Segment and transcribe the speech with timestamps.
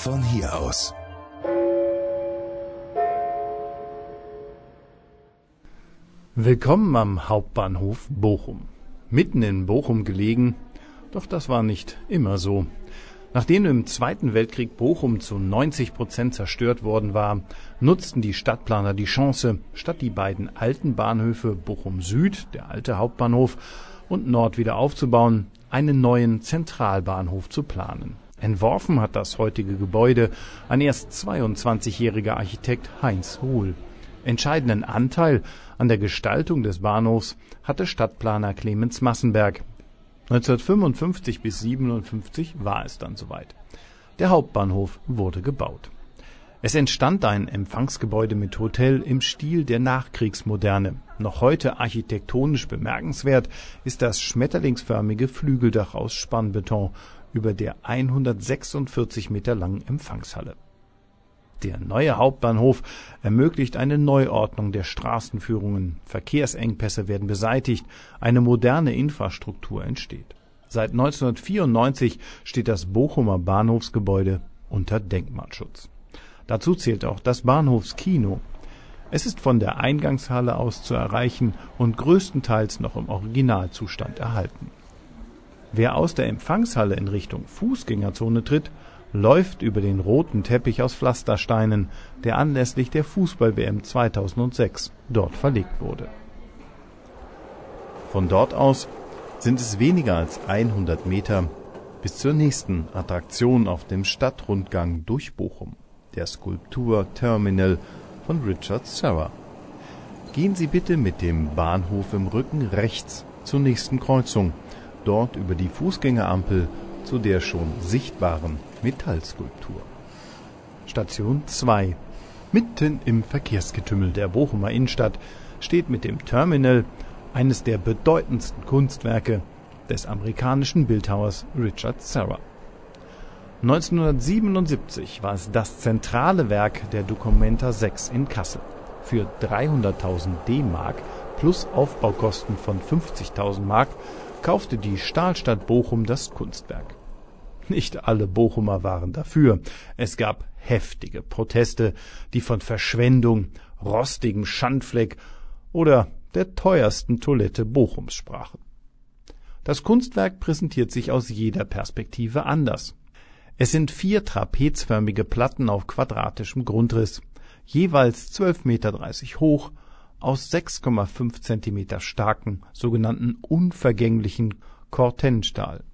[0.00, 0.94] von hier aus.
[6.34, 8.62] Willkommen am Hauptbahnhof Bochum.
[9.10, 10.54] Mitten in Bochum gelegen,
[11.12, 12.64] doch das war nicht immer so.
[13.34, 17.42] Nachdem im Zweiten Weltkrieg Bochum zu 90 Prozent zerstört worden war,
[17.78, 23.58] nutzten die Stadtplaner die Chance, statt die beiden alten Bahnhöfe Bochum Süd, der alte Hauptbahnhof,
[24.08, 28.16] und Nord wieder aufzubauen, einen neuen Zentralbahnhof zu planen.
[28.40, 30.30] Entworfen hat das heutige Gebäude
[30.68, 33.74] ein erst 22-jähriger Architekt Heinz Hohl.
[34.24, 35.42] Entscheidenden Anteil
[35.78, 39.62] an der Gestaltung des Bahnhofs hatte Stadtplaner Clemens Massenberg.
[40.30, 43.54] 1955 bis 57 war es dann soweit.
[44.18, 45.90] Der Hauptbahnhof wurde gebaut.
[46.62, 50.96] Es entstand ein Empfangsgebäude mit Hotel im Stil der Nachkriegsmoderne.
[51.18, 53.48] Noch heute architektonisch bemerkenswert
[53.84, 56.90] ist das schmetterlingsförmige Flügeldach aus Spannbeton
[57.32, 60.56] über der 146 Meter langen Empfangshalle.
[61.62, 62.82] Der neue Hauptbahnhof
[63.22, 67.84] ermöglicht eine Neuordnung der Straßenführungen, Verkehrsengpässe werden beseitigt,
[68.18, 70.34] eine moderne Infrastruktur entsteht.
[70.68, 75.90] Seit 1994 steht das Bochumer Bahnhofsgebäude unter Denkmalschutz.
[76.46, 78.40] Dazu zählt auch das Bahnhofskino.
[79.10, 84.70] Es ist von der Eingangshalle aus zu erreichen und größtenteils noch im Originalzustand erhalten.
[85.72, 88.70] Wer aus der Empfangshalle in Richtung Fußgängerzone tritt,
[89.12, 91.88] läuft über den roten Teppich aus Pflastersteinen,
[92.24, 96.08] der anlässlich der Fußball-WM 2006 dort verlegt wurde.
[98.12, 98.88] Von dort aus
[99.38, 101.44] sind es weniger als 100 Meter
[102.02, 105.76] bis zur nächsten Attraktion auf dem Stadtrundgang durch Bochum
[106.14, 107.78] der Skulptur Terminal
[108.26, 109.30] von Richard Serra.
[110.32, 114.52] Gehen Sie bitte mit dem Bahnhof im Rücken rechts zur nächsten Kreuzung,
[115.04, 116.68] dort über die Fußgängerampel
[117.04, 119.82] zu der schon sichtbaren Metallskulptur.
[120.86, 121.96] Station 2.
[122.52, 125.18] Mitten im Verkehrsgetümmel der Bochumer Innenstadt
[125.60, 126.84] steht mit dem Terminal
[127.32, 129.40] eines der bedeutendsten Kunstwerke
[129.88, 132.38] des amerikanischen Bildhauers Richard Serra.
[133.62, 138.62] 1977 war es das zentrale Werk der Documenta 6 in Kassel.
[139.02, 141.02] Für 300.000 D-Mark
[141.36, 143.88] plus Aufbaukosten von 50.000 Mark
[144.42, 146.96] kaufte die Stahlstadt Bochum das Kunstwerk.
[147.68, 149.60] Nicht alle Bochumer waren dafür.
[149.96, 151.94] Es gab heftige Proteste,
[152.34, 153.48] die von Verschwendung,
[153.82, 155.16] rostigem Schandfleck
[155.72, 158.58] oder der teuersten Toilette Bochums sprachen.
[159.64, 162.96] Das Kunstwerk präsentiert sich aus jeder Perspektive anders.
[163.56, 167.20] Es sind vier trapezförmige Platten auf quadratischem Grundriss,
[167.66, 169.70] jeweils 12,30 Meter hoch,
[170.20, 174.54] aus 6,5 Zentimeter starken, sogenannten unvergänglichen
[174.90, 175.84] Cortenstahl,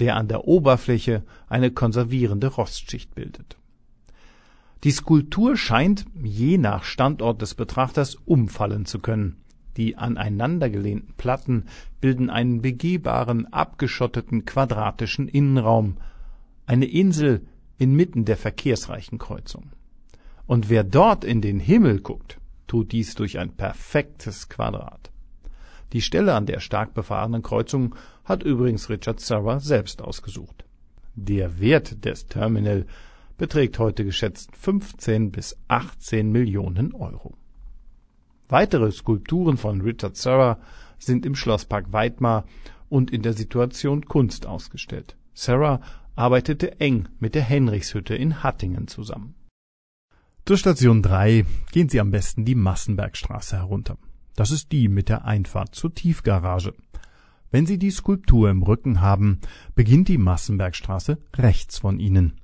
[0.00, 3.56] der an der Oberfläche eine konservierende Rostschicht bildet.
[4.84, 9.36] Die Skulptur scheint, je nach Standort des Betrachters, umfallen zu können.
[9.76, 11.64] Die aneinandergelehnten Platten
[12.00, 15.98] bilden einen begehbaren, abgeschotteten quadratischen Innenraum,
[16.66, 17.46] eine Insel
[17.78, 19.70] inmitten der verkehrsreichen Kreuzung.
[20.46, 25.10] Und wer dort in den Himmel guckt, tut dies durch ein perfektes Quadrat.
[25.92, 30.64] Die Stelle an der stark befahrenen Kreuzung hat übrigens Richard Serra selbst ausgesucht.
[31.14, 32.86] Der Wert des Terminal
[33.36, 37.34] beträgt heute geschätzt 15 bis 18 Millionen Euro.
[38.48, 40.58] Weitere Skulpturen von Richard Serra
[40.98, 42.44] sind im Schlosspark Weidmar
[42.88, 45.16] und in der Situation Kunst ausgestellt.
[45.34, 45.80] Serra
[46.14, 49.34] arbeitete eng mit der Henrichshütte in Hattingen zusammen.
[50.44, 53.96] Zur Station 3 gehen Sie am besten die Massenbergstraße herunter.
[54.34, 56.74] Das ist die mit der Einfahrt zur Tiefgarage.
[57.52, 59.40] Wenn Sie die Skulptur im Rücken haben,
[59.76, 62.40] beginnt die Massenbergstraße rechts von Ihnen.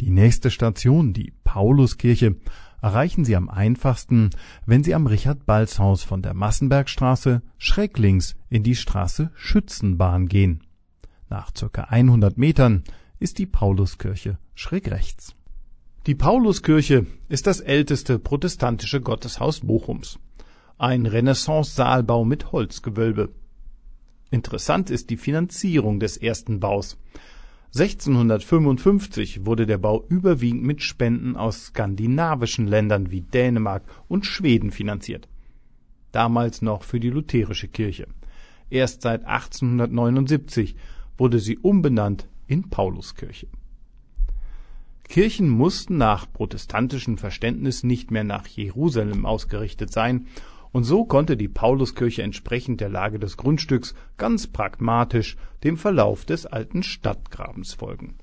[0.00, 2.36] Die nächste Station, die Pauluskirche,
[2.80, 4.30] erreichen Sie am einfachsten,
[4.64, 10.64] wenn Sie am Richard-Balz-Haus von der Massenbergstraße schräg links in die Straße Schützenbahn gehen.
[11.28, 12.82] Nach circa 100 Metern
[13.18, 15.34] ist die Pauluskirche schräg rechts.
[16.04, 20.18] Die Pauluskirche ist das älteste protestantische Gotteshaus Bochums.
[20.76, 23.28] Ein Renaissance-Saalbau mit Holzgewölbe.
[24.32, 26.98] Interessant ist die Finanzierung des ersten Baus.
[27.76, 35.28] 1655 wurde der Bau überwiegend mit Spenden aus skandinavischen Ländern wie Dänemark und Schweden finanziert.
[36.10, 38.08] Damals noch für die lutherische Kirche.
[38.70, 40.74] Erst seit 1879
[41.16, 43.46] wurde sie umbenannt in Pauluskirche.
[45.12, 50.26] Kirchen mussten nach protestantischem Verständnis nicht mehr nach Jerusalem ausgerichtet sein,
[50.72, 56.46] und so konnte die Pauluskirche entsprechend der Lage des Grundstücks ganz pragmatisch dem Verlauf des
[56.46, 58.14] alten Stadtgrabens folgen.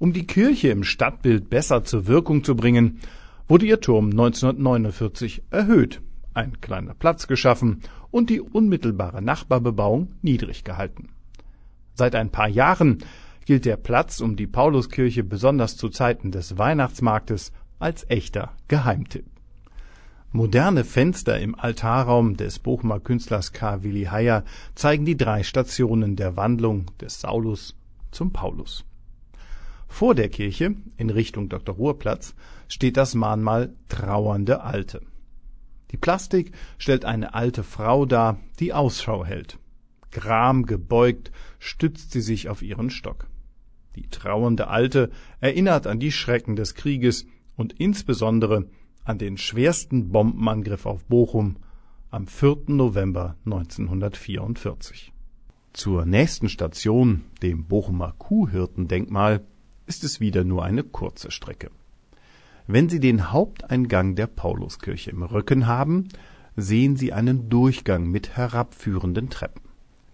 [0.00, 2.98] Um die Kirche im Stadtbild besser zur Wirkung zu bringen,
[3.46, 6.02] wurde ihr Turm 1949 erhöht,
[6.34, 11.10] ein kleiner Platz geschaffen und die unmittelbare Nachbarbebauung niedrig gehalten.
[11.94, 13.04] Seit ein paar Jahren
[13.48, 19.24] gilt der Platz um die Pauluskirche besonders zu Zeiten des Weihnachtsmarktes als echter Geheimtipp.
[20.32, 23.82] Moderne Fenster im Altarraum des Bochumer Künstlers K.
[23.82, 27.74] Willi Heyer zeigen die drei Stationen der Wandlung des Saulus
[28.10, 28.84] zum Paulus.
[29.86, 31.74] Vor der Kirche, in Richtung Dr.
[31.74, 32.34] Ruhrplatz,
[32.68, 35.00] steht das Mahnmal Trauernde Alte.
[35.90, 39.56] Die Plastik stellt eine alte Frau dar, die Ausschau hält.
[40.10, 43.26] Gram gebeugt stützt sie sich auf ihren Stock.
[43.98, 45.10] Die trauernde Alte
[45.40, 48.66] erinnert an die Schrecken des Krieges und insbesondere
[49.04, 51.56] an den schwersten Bombenangriff auf Bochum
[52.08, 52.58] am 4.
[52.68, 55.12] November 1944.
[55.72, 59.44] Zur nächsten Station, dem Bochumer Kuhhirtendenkmal,
[59.86, 61.72] ist es wieder nur eine kurze Strecke.
[62.68, 66.06] Wenn Sie den Haupteingang der Pauluskirche im Rücken haben,
[66.54, 69.62] sehen Sie einen Durchgang mit herabführenden Treppen.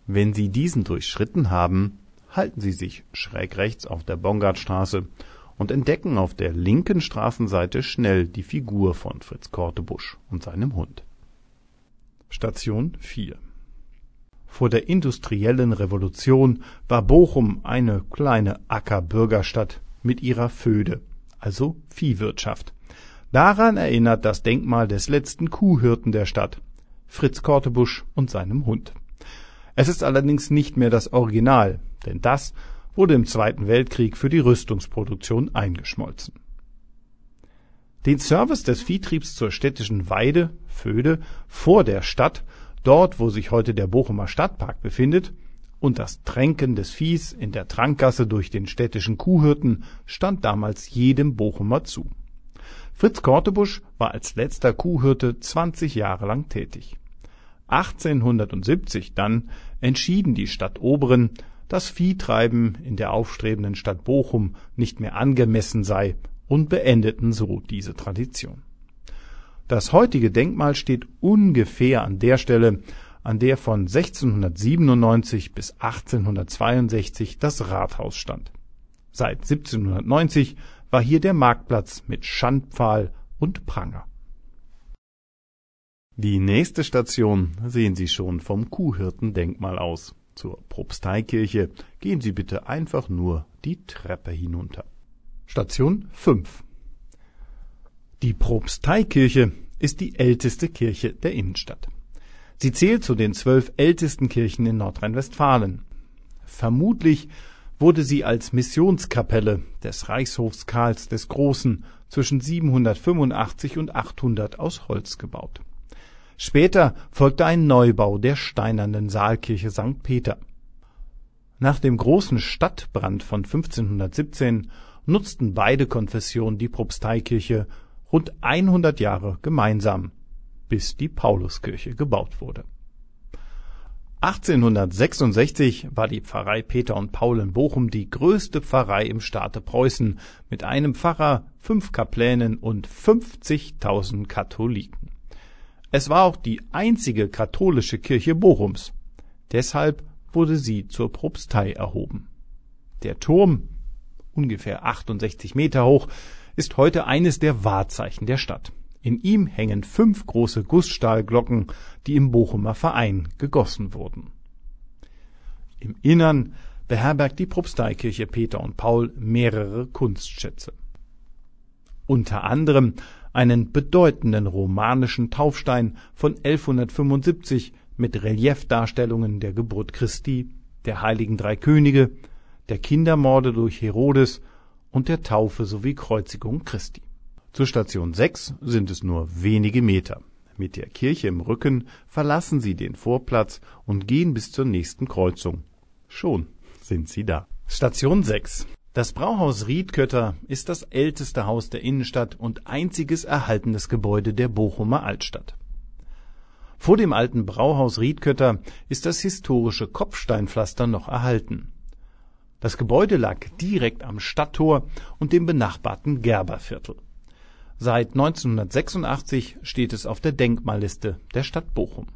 [0.06, 1.98] Wenn Sie diesen durchschritten haben,
[2.36, 5.06] halten Sie sich schräg rechts auf der Bongartstraße
[5.56, 11.04] und entdecken auf der linken Straßenseite schnell die Figur von Fritz Kortebusch und seinem Hund.
[12.28, 13.36] Station 4
[14.46, 21.00] Vor der industriellen Revolution war Bochum eine kleine Ackerbürgerstadt mit ihrer Föde,
[21.38, 22.72] also Viehwirtschaft.
[23.30, 26.60] Daran erinnert das Denkmal des letzten Kuhhirten der Stadt,
[27.06, 28.92] Fritz Kortebusch und seinem Hund.
[29.76, 32.54] Es ist allerdings nicht mehr das Original, denn das
[32.94, 36.34] wurde im Zweiten Weltkrieg für die Rüstungsproduktion eingeschmolzen.
[38.06, 42.44] Den Service des Viehtriebs zur städtischen Weide, Föde, vor der Stadt,
[42.82, 45.32] dort wo sich heute der Bochumer Stadtpark befindet,
[45.80, 51.36] und das Tränken des Viehs in der Trankgasse durch den städtischen Kuhhirten stand damals jedem
[51.36, 52.10] Bochumer zu.
[52.94, 56.96] Fritz Kortebusch war als letzter Kuhhirte 20 Jahre lang tätig.
[57.66, 61.30] 1870 dann entschieden die Stadtoberen,
[61.68, 66.16] dass Viehtreiben in der aufstrebenden Stadt Bochum nicht mehr angemessen sei
[66.46, 68.62] und beendeten so diese Tradition.
[69.68, 72.80] Das heutige Denkmal steht ungefähr an der Stelle,
[73.22, 78.52] an der von 1697 bis 1862 das Rathaus stand.
[79.10, 80.56] Seit 1790
[80.90, 84.04] war hier der Marktplatz mit Schandpfahl und Pranger.
[86.16, 90.14] Die nächste Station sehen Sie schon vom Kuhhirtendenkmal aus.
[90.34, 91.70] Zur Propsteikirche
[92.00, 94.84] gehen Sie bitte einfach nur die Treppe hinunter.
[95.46, 96.64] Station 5
[98.22, 101.86] Die Propsteikirche ist die älteste Kirche der Innenstadt.
[102.56, 105.82] Sie zählt zu den zwölf ältesten Kirchen in Nordrhein-Westfalen.
[106.44, 107.28] Vermutlich
[107.78, 115.16] wurde sie als Missionskapelle des Reichshofs Karls des Großen zwischen 785 und 800 aus Holz
[115.18, 115.60] gebaut
[116.36, 120.02] Später folgte ein Neubau der steinernen Saalkirche St.
[120.02, 120.38] Peter.
[121.58, 124.70] Nach dem großen Stadtbrand von 1517
[125.06, 127.66] nutzten beide Konfessionen die Propsteikirche
[128.12, 130.12] rund 100 Jahre gemeinsam,
[130.68, 132.64] bis die Pauluskirche gebaut wurde.
[134.20, 140.18] 1866 war die Pfarrei Peter und Paul in Bochum die größte Pfarrei im Staate Preußen
[140.48, 145.13] mit einem Pfarrer, fünf Kaplänen und 50.000 Katholiken.
[145.96, 148.92] Es war auch die einzige katholische Kirche Bochums.
[149.52, 152.26] Deshalb wurde sie zur Propstei erhoben.
[153.04, 153.68] Der Turm,
[154.32, 156.08] ungefähr 68 Meter hoch,
[156.56, 158.72] ist heute eines der Wahrzeichen der Stadt.
[159.02, 161.68] In ihm hängen fünf große Gussstahlglocken,
[162.08, 164.32] die im Bochumer Verein gegossen wurden.
[165.78, 166.54] Im Innern
[166.88, 170.72] beherbergt die Propsteikirche Peter und Paul mehrere Kunstschätze.
[172.06, 172.94] Unter anderem
[173.34, 180.48] einen bedeutenden romanischen Taufstein von 1175 mit Reliefdarstellungen der Geburt Christi,
[180.84, 182.12] der heiligen drei Könige,
[182.68, 184.40] der Kindermorde durch Herodes
[184.90, 187.02] und der Taufe sowie Kreuzigung Christi.
[187.52, 190.22] Zur Station 6 sind es nur wenige Meter.
[190.56, 195.64] Mit der Kirche im Rücken verlassen Sie den Vorplatz und gehen bis zur nächsten Kreuzung.
[196.08, 196.46] Schon
[196.80, 197.48] sind Sie da.
[197.66, 204.32] Station 6 das Brauhaus Riedkötter ist das älteste Haus der Innenstadt und einziges erhaltenes Gebäude
[204.32, 205.56] der Bochumer Altstadt.
[206.78, 211.72] Vor dem alten Brauhaus Riedkötter ist das historische Kopfsteinpflaster noch erhalten.
[212.60, 214.86] Das Gebäude lag direkt am Stadttor
[215.18, 216.94] und dem benachbarten Gerberviertel.
[217.78, 222.06] Seit 1986 steht es auf der Denkmalliste der Stadt Bochum.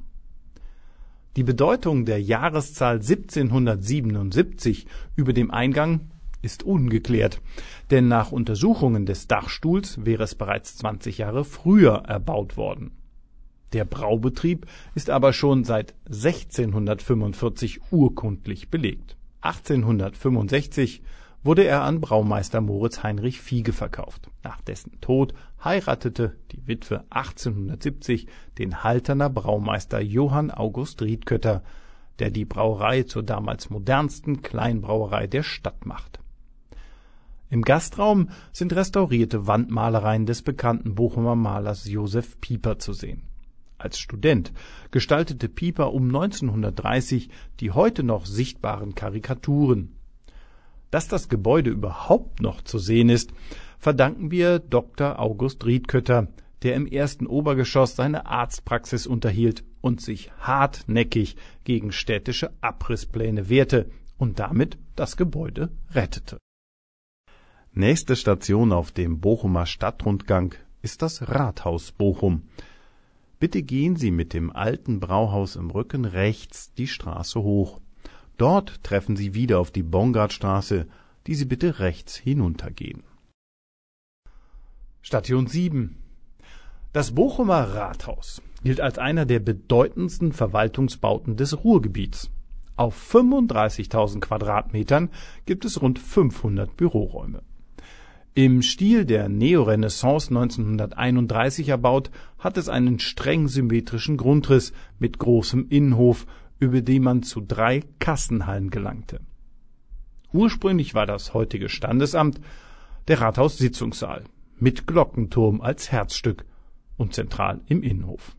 [1.35, 6.11] Die Bedeutung der Jahreszahl 1777 über dem Eingang
[6.43, 7.41] ist ungeklärt,
[7.91, 12.93] denn nach Untersuchungen des Dachstuhls wäre es bereits 20 Jahre früher erbaut worden.
[13.73, 19.17] Der Braubetrieb ist aber schon seit 1645 urkundlich belegt.
[19.43, 21.03] 1865
[21.45, 24.31] wurde er an Braumeister Moritz Heinrich Fiege verkauft.
[24.43, 28.27] Nach dessen Tod heiratete die Witwe 1870
[28.59, 31.63] den Halterner Braumeister Johann August Riedkötter,
[32.19, 36.21] der die Brauerei zur damals modernsten Kleinbrauerei der Stadt macht.
[37.51, 43.23] Im Gastraum sind restaurierte Wandmalereien des bekannten Bochumer Malers Josef Pieper zu sehen.
[43.79, 44.53] Als Student
[44.91, 49.95] gestaltete Pieper um 1930 die heute noch sichtbaren Karikaturen.
[50.91, 53.33] Dass das Gebäude überhaupt noch zu sehen ist,
[53.79, 55.19] verdanken wir Dr.
[55.19, 56.29] August Riedkötter,
[56.63, 63.89] der im ersten Obergeschoss seine Arztpraxis unterhielt und sich hartnäckig gegen städtische Abrisspläne wehrte
[64.19, 66.39] und damit das Gebäude rettete.
[67.75, 72.43] Nächste Station auf dem Bochumer Stadtrundgang ist das Rathaus Bochum.
[73.39, 77.81] Bitte gehen Sie mit dem alten Brauhaus im Rücken rechts die Straße hoch.
[78.37, 80.89] Dort treffen Sie wieder auf die Bongardstraße,
[81.29, 83.05] die Sie bitte rechts hinuntergehen.
[85.03, 85.97] Station 7
[86.93, 92.31] Das Bochumer Rathaus gilt als einer der bedeutendsten Verwaltungsbauten des Ruhrgebiets.
[92.77, 95.11] Auf 35.000 Quadratmetern
[95.47, 97.43] gibt es rund 500 Büroräume.
[98.39, 106.25] Im Stil der Neorenaissance 1931 erbaut, hat es einen streng symmetrischen Grundriss mit großem Innenhof,
[106.61, 109.19] über den man zu drei Kassenhallen gelangte.
[110.33, 112.41] Ursprünglich war das heutige Standesamt
[113.09, 114.23] der Rathaussitzungssaal
[114.57, 116.45] mit Glockenturm als Herzstück
[116.97, 118.37] und zentral im Innenhof.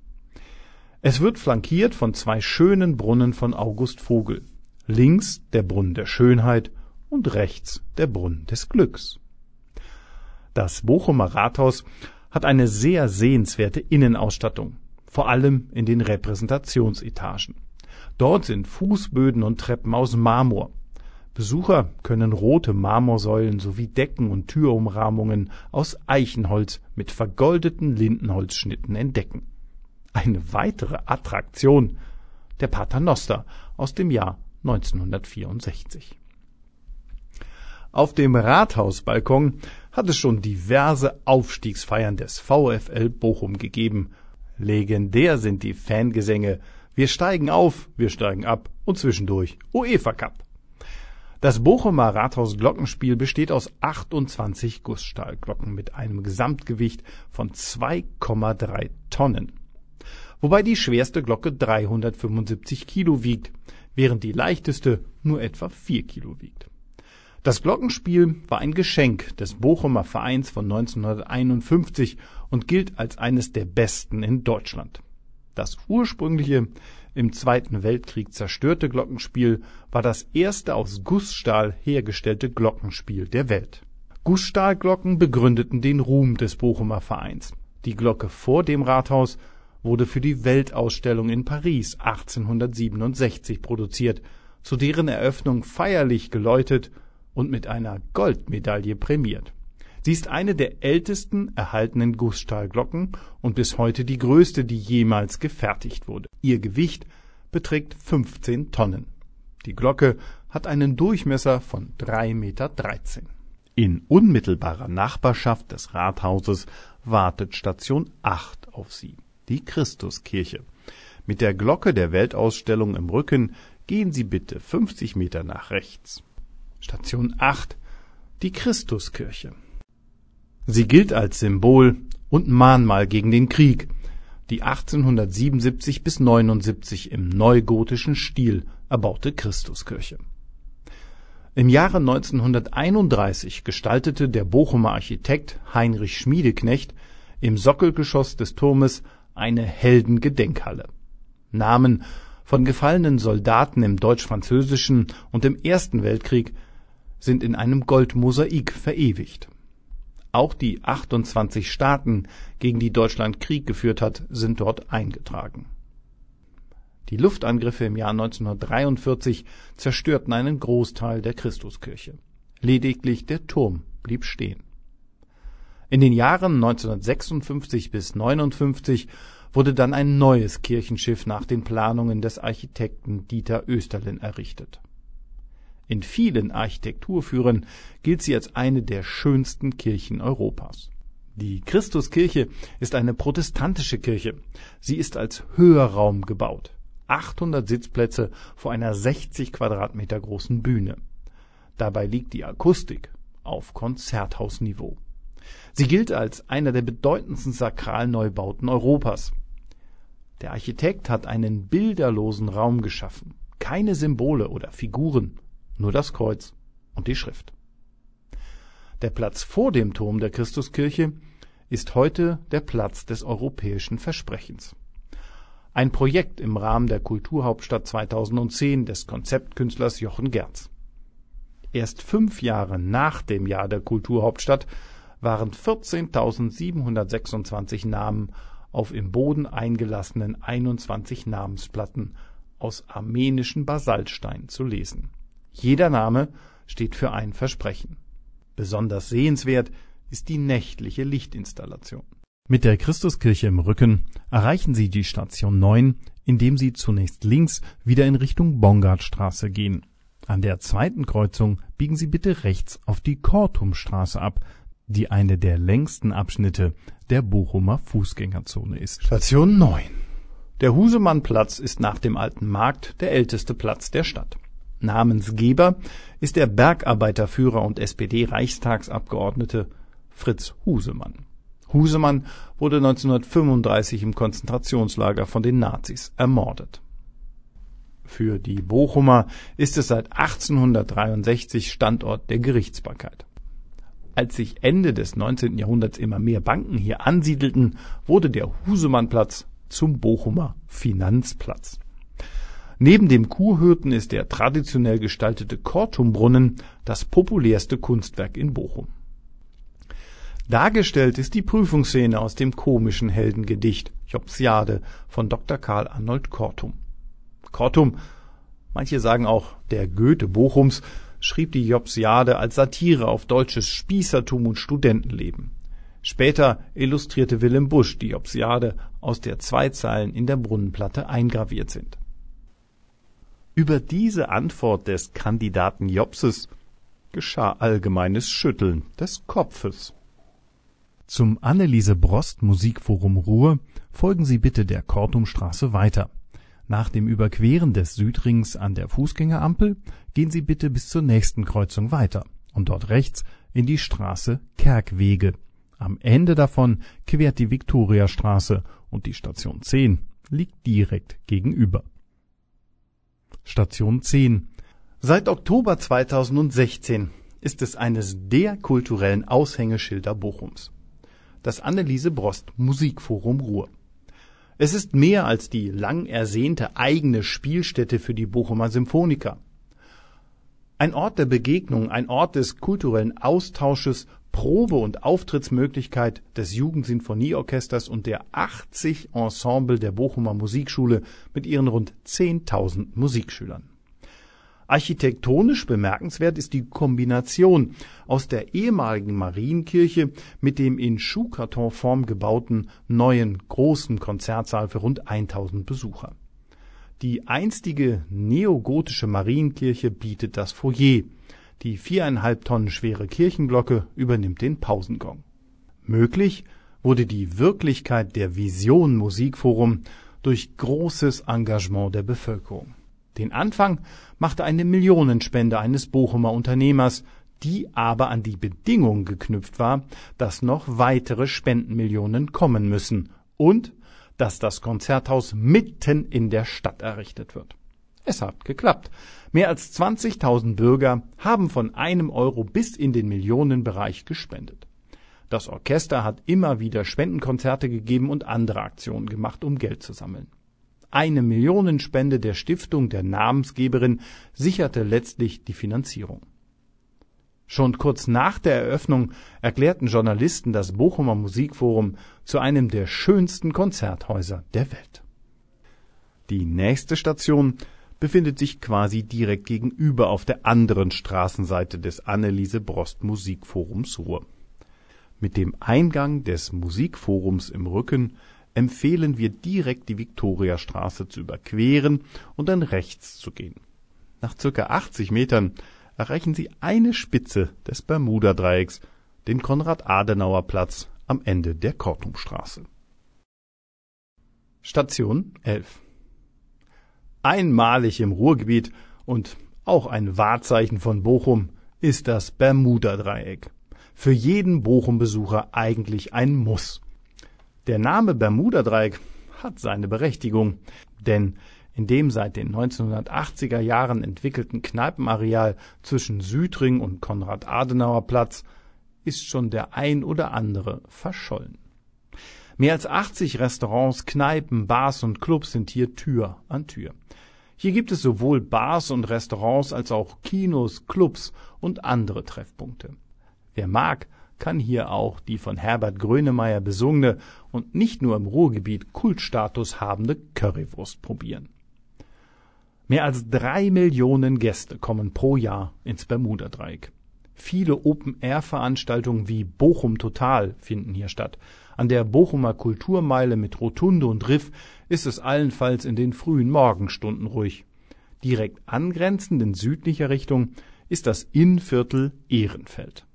[1.02, 4.44] Es wird flankiert von zwei schönen Brunnen von August Vogel.
[4.88, 6.72] Links der Brunnen der Schönheit
[7.10, 9.19] und rechts der Brunnen des Glücks.
[10.60, 11.86] Das Bochumer Rathaus
[12.32, 14.76] hat eine sehr sehenswerte Innenausstattung,
[15.06, 17.56] vor allem in den Repräsentationsetagen.
[18.18, 20.72] Dort sind Fußböden und Treppen aus Marmor.
[21.34, 29.44] Besucher können rote Marmorsäulen sowie Decken und Türumrahmungen aus Eichenholz mit vergoldeten Lindenholzschnitten entdecken.
[30.12, 32.00] Eine weitere Attraktion
[32.60, 33.46] der Paternoster
[33.78, 36.20] aus dem Jahr 1964.
[37.92, 44.12] Auf dem Rathausbalkon hat es schon diverse Aufstiegsfeiern des VfL Bochum gegeben.
[44.60, 46.60] Legendär sind die Fangesänge
[46.94, 50.44] Wir steigen auf, wir steigen ab und zwischendurch UEFA Cup.
[51.42, 59.54] Das Bochumer Rathaus Glockenspiel besteht aus 28 Gussstahlglocken mit einem Gesamtgewicht von 2,3 Tonnen.
[60.42, 63.52] Wobei die schwerste Glocke 375 Kilo wiegt,
[63.96, 66.69] während die leichteste nur etwa 4 Kilo wiegt.
[67.42, 72.18] Das Glockenspiel war ein Geschenk des Bochumer Vereins von 1951
[72.50, 75.00] und gilt als eines der besten in Deutschland.
[75.56, 76.68] Das ursprüngliche,
[77.16, 83.84] im Zweiten Weltkrieg zerstörte Glockenspiel war das erste aus Gussstahl hergestellte Glockenspiel der Welt.
[84.26, 87.54] Gussstahlglocken begründeten den Ruhm des Bochumer Vereins.
[87.86, 89.38] Die Glocke vor dem Rathaus
[89.82, 94.22] wurde für die Weltausstellung in Paris 1867 produziert,
[94.62, 96.92] zu deren Eröffnung feierlich geläutet
[97.34, 99.54] und mit einer Goldmedaille prämiert.
[100.02, 106.08] Sie ist eine der ältesten erhaltenen Gussstahlglocken und bis heute die größte, die jemals gefertigt
[106.08, 106.30] wurde.
[106.42, 107.06] Ihr Gewicht
[107.52, 109.08] beträgt 15 Tonnen.
[109.66, 110.18] Die Glocke
[110.50, 112.72] hat einen Durchmesser von 3,13 Meter.
[113.76, 116.66] In unmittelbarer Nachbarschaft des Rathauses
[117.04, 119.16] wartet Station 8 auf Sie,
[119.48, 120.64] die Christuskirche.
[121.26, 123.56] Mit der Glocke der Weltausstellung im Rücken
[123.88, 126.24] gehen Sie bitte 50 Meter nach rechts.
[126.82, 127.76] Station 8
[128.42, 129.52] Die Christuskirche.
[130.66, 131.98] Sie gilt als Symbol
[132.30, 133.90] und Mahnmal gegen den Krieg,
[134.50, 140.20] die 1877 bis 79 im neugotischen Stil erbaute Christuskirche.
[141.54, 146.94] Im Jahre 1931 gestaltete der Bochumer Architekt Heinrich Schmiedeknecht
[147.42, 149.04] im Sockelgeschoss des Turmes
[149.36, 150.88] eine Heldengedenkhalle.
[151.52, 152.04] Namen
[152.46, 156.54] von gefallenen Soldaten im Deutsch-Französischen und im Ersten Weltkrieg
[157.20, 159.50] sind in einem Goldmosaik verewigt.
[160.32, 162.28] Auch die 28 Staaten,
[162.60, 165.66] gegen die Deutschland Krieg geführt hat, sind dort eingetragen.
[167.10, 169.46] Die Luftangriffe im Jahr 1943
[169.76, 172.20] zerstörten einen Großteil der Christuskirche.
[172.62, 174.62] Lediglich der Turm blieb stehen.
[175.90, 179.08] In den Jahren 1956 bis 59
[179.52, 184.80] wurde dann ein neues Kirchenschiff nach den Planungen des Architekten Dieter Oesterlin errichtet
[185.90, 187.66] In vielen Architekturführern
[188.04, 190.92] gilt sie als eine der schönsten Kirchen Europas.
[191.36, 192.48] Die Christuskirche
[192.80, 194.36] ist eine protestantische Kirche.
[194.80, 196.76] Sie ist als Hörraum gebaut.
[197.08, 200.96] 800 Sitzplätze vor einer 60 Quadratmeter großen Bühne.
[201.78, 203.10] Dabei liegt die Akustik
[203.42, 204.96] auf Konzerthausniveau.
[205.74, 209.32] Sie gilt als einer der bedeutendsten Sakralneubauten Europas.
[210.42, 213.34] Der Architekt hat einen bilderlosen Raum geschaffen.
[213.58, 215.40] Keine Symbole oder Figuren,
[215.80, 216.54] nur das Kreuz
[216.94, 217.54] und die Schrift.
[219.02, 221.14] Der Platz vor dem Turm der Christuskirche
[221.70, 224.76] ist heute der Platz des europäischen Versprechens.
[225.74, 230.70] Ein Projekt im Rahmen der Kulturhauptstadt 2010 des Konzeptkünstlers Jochen Gerz.
[231.72, 234.68] Erst fünf Jahre nach dem Jahr der Kulturhauptstadt
[235.22, 238.32] waren 14.726 Namen
[238.72, 242.16] auf im Boden eingelassenen 21 Namensplatten
[242.58, 245.12] aus armenischen Basaltstein zu lesen
[245.52, 246.30] jeder Name
[246.68, 247.98] steht für ein Versprechen.
[248.56, 249.72] Besonders sehenswert
[250.10, 252.04] ist die nächtliche Lichtinstallation.
[252.48, 258.08] Mit der Christuskirche im Rücken erreichen Sie die Station 9, indem Sie zunächst links wieder
[258.08, 259.86] in Richtung Bongardstraße gehen.
[260.26, 264.40] An der zweiten Kreuzung biegen Sie bitte rechts auf die Kortumstraße ab,
[264.88, 266.74] die eine der längsten Abschnitte
[267.10, 269.04] der Bochumer Fußgängerzone ist.
[269.04, 269.84] Station 9.
[270.62, 274.38] Der Husemannplatz ist nach dem Alten Markt der älteste Platz der Stadt.
[274.80, 275.76] Namensgeber
[276.20, 279.68] ist der Bergarbeiterführer und SPD-Reichstagsabgeordnete
[280.10, 281.26] Fritz Husemann.
[281.72, 282.26] Husemann
[282.58, 286.82] wurde 1935 im Konzentrationslager von den Nazis ermordet.
[288.04, 293.26] Für die Bochumer ist es seit 1863 Standort der Gerichtsbarkeit.
[294.16, 295.58] Als sich Ende des 19.
[295.58, 301.80] Jahrhunderts immer mehr Banken hier ansiedelten, wurde der Husemannplatz zum Bochumer Finanzplatz
[302.82, 306.56] Neben dem Kuhhirten ist der traditionell gestaltete Kortumbrunnen
[306.86, 308.88] das populärste Kunstwerk in Bochum.
[310.48, 315.58] Dargestellt ist die Prüfungsszene aus dem komischen Heldengedicht Jobsiade von Dr.
[315.58, 316.74] Karl Arnold Kortum.
[317.52, 317.98] Kortum,
[318.74, 320.82] manche sagen auch der Goethe Bochums,
[321.20, 325.52] schrieb die Jobsiade als Satire auf deutsches Spießertum und Studentenleben.
[326.02, 331.98] Später illustrierte Willem Busch die Jobsiade, aus der zwei Zeilen in der Brunnenplatte eingraviert sind
[333.60, 336.48] über diese Antwort des Kandidaten Jobses
[337.12, 339.94] geschah allgemeines Schütteln des Kopfes.
[341.08, 343.60] Zum Anneliese Brost Musikforum Ruhr
[343.92, 346.10] folgen Sie bitte der Kortumstraße weiter.
[346.70, 349.76] Nach dem Überqueren des Südrings an der Fußgängerampel
[350.14, 355.34] gehen Sie bitte bis zur nächsten Kreuzung weiter und dort rechts in die Straße Kerkwege.
[355.78, 361.84] Am Ende davon quert die Viktoriastraße und die Station 10 liegt direkt gegenüber.
[363.50, 364.48] Station 10.
[365.02, 367.10] Seit Oktober 2016
[367.42, 370.72] ist es eines der kulturellen Aushängeschilder Bochums.
[371.42, 373.68] Das Anneliese Brost Musikforum Ruhr.
[374.60, 379.40] Es ist mehr als die lang ersehnte eigene Spielstätte für die Bochumer Symphoniker.
[380.78, 388.06] Ein Ort der Begegnung, ein Ort des kulturellen Austausches, Probe- und Auftrittsmöglichkeit des Jugendsinfonieorchesters und
[388.06, 391.02] der 80 Ensemble der Bochumer Musikschule
[391.34, 393.64] mit ihren rund 10.000 Musikschülern.
[394.70, 397.74] Architektonisch bemerkenswert ist die Kombination
[398.06, 400.12] aus der ehemaligen Marienkirche
[400.42, 406.16] mit dem in Schuhkartonform gebauten neuen großen Konzertsaal für rund 1000 Besucher.
[407.02, 411.02] Die einstige neogotische Marienkirche bietet das Foyer
[411.62, 415.24] die viereinhalb Tonnen schwere Kirchenglocke übernimmt den Pausengong.
[415.84, 416.46] Möglich
[416.82, 419.84] wurde die Wirklichkeit der Vision Musikforum
[420.22, 422.76] durch großes Engagement der Bevölkerung.
[423.18, 423.82] Den Anfang
[424.18, 427.04] machte eine Millionenspende eines Bochumer Unternehmers,
[427.44, 429.84] die aber an die Bedingung geknüpft war,
[430.18, 433.74] dass noch weitere Spendenmillionen kommen müssen und
[434.18, 437.56] dass das Konzerthaus mitten in der Stadt errichtet wird.
[438.06, 438.90] Es hat geklappt.
[439.32, 444.68] Mehr als 20.000 Bürger haben von einem Euro bis in den Millionenbereich gespendet.
[445.30, 450.28] Das Orchester hat immer wieder Spendenkonzerte gegeben und andere Aktionen gemacht, um Geld zu sammeln.
[450.92, 454.02] Eine Millionenspende der Stiftung der Namensgeberin
[454.34, 456.22] sicherte letztlich die Finanzierung.
[457.46, 464.44] Schon kurz nach der Eröffnung erklärten Journalisten das Bochumer Musikforum zu einem der schönsten Konzerthäuser
[464.54, 465.04] der Welt.
[466.30, 467.58] Die nächste Station
[468.00, 474.26] befindet sich quasi direkt gegenüber auf der anderen Straßenseite des Anneliese Brost Musikforums Ruhr.
[475.20, 478.16] Mit dem Eingang des Musikforums im Rücken
[478.54, 482.04] empfehlen wir direkt die Viktoriastraße zu überqueren
[482.36, 483.56] und dann rechts zu gehen.
[484.22, 485.54] Nach circa 80 Metern
[485.98, 488.80] erreichen Sie eine Spitze des Bermuda-Dreiecks,
[489.28, 492.64] den Konrad-Adenauer-Platz am Ende der Kortumstraße.
[494.62, 495.82] Station 11
[497.22, 498.72] Einmalig im Ruhrgebiet
[499.06, 501.50] und auch ein Wahrzeichen von Bochum
[501.82, 503.52] ist das Bermuda-Dreieck.
[503.94, 506.82] Für jeden Bochum-Besucher eigentlich ein Muss.
[507.68, 509.00] Der Name Bermuda-Dreieck
[509.44, 510.60] hat seine Berechtigung,
[511.02, 511.36] denn
[511.74, 518.44] in dem seit den 1980er Jahren entwickelten Kneipenareal zwischen Südring und Konrad-Adenauer-Platz
[519.04, 521.58] ist schon der ein oder andere verschollen.
[522.60, 526.94] Mehr als 80 Restaurants, Kneipen, Bars und Clubs sind hier Tür an Tür.
[527.56, 532.98] Hier gibt es sowohl Bars und Restaurants als auch Kinos, Clubs und andere Treffpunkte.
[533.56, 534.08] Wer mag,
[534.40, 537.20] kann hier auch die von Herbert Grönemeyer besungene
[537.52, 541.48] und nicht nur im Ruhrgebiet Kultstatus habende Currywurst probieren.
[542.90, 546.92] Mehr als drei Millionen Gäste kommen pro Jahr ins Bermuda-Dreieck.
[547.36, 551.38] Viele Open-Air-Veranstaltungen wie Bochum Total finden hier statt.
[551.80, 554.52] An der Bochumer Kulturmeile mit Rotunde und Riff
[554.90, 557.64] ist es allenfalls in den frühen Morgenstunden ruhig.
[558.22, 560.50] Direkt angrenzend in südlicher Richtung
[560.90, 563.06] ist das Innviertel Ehrenfeld.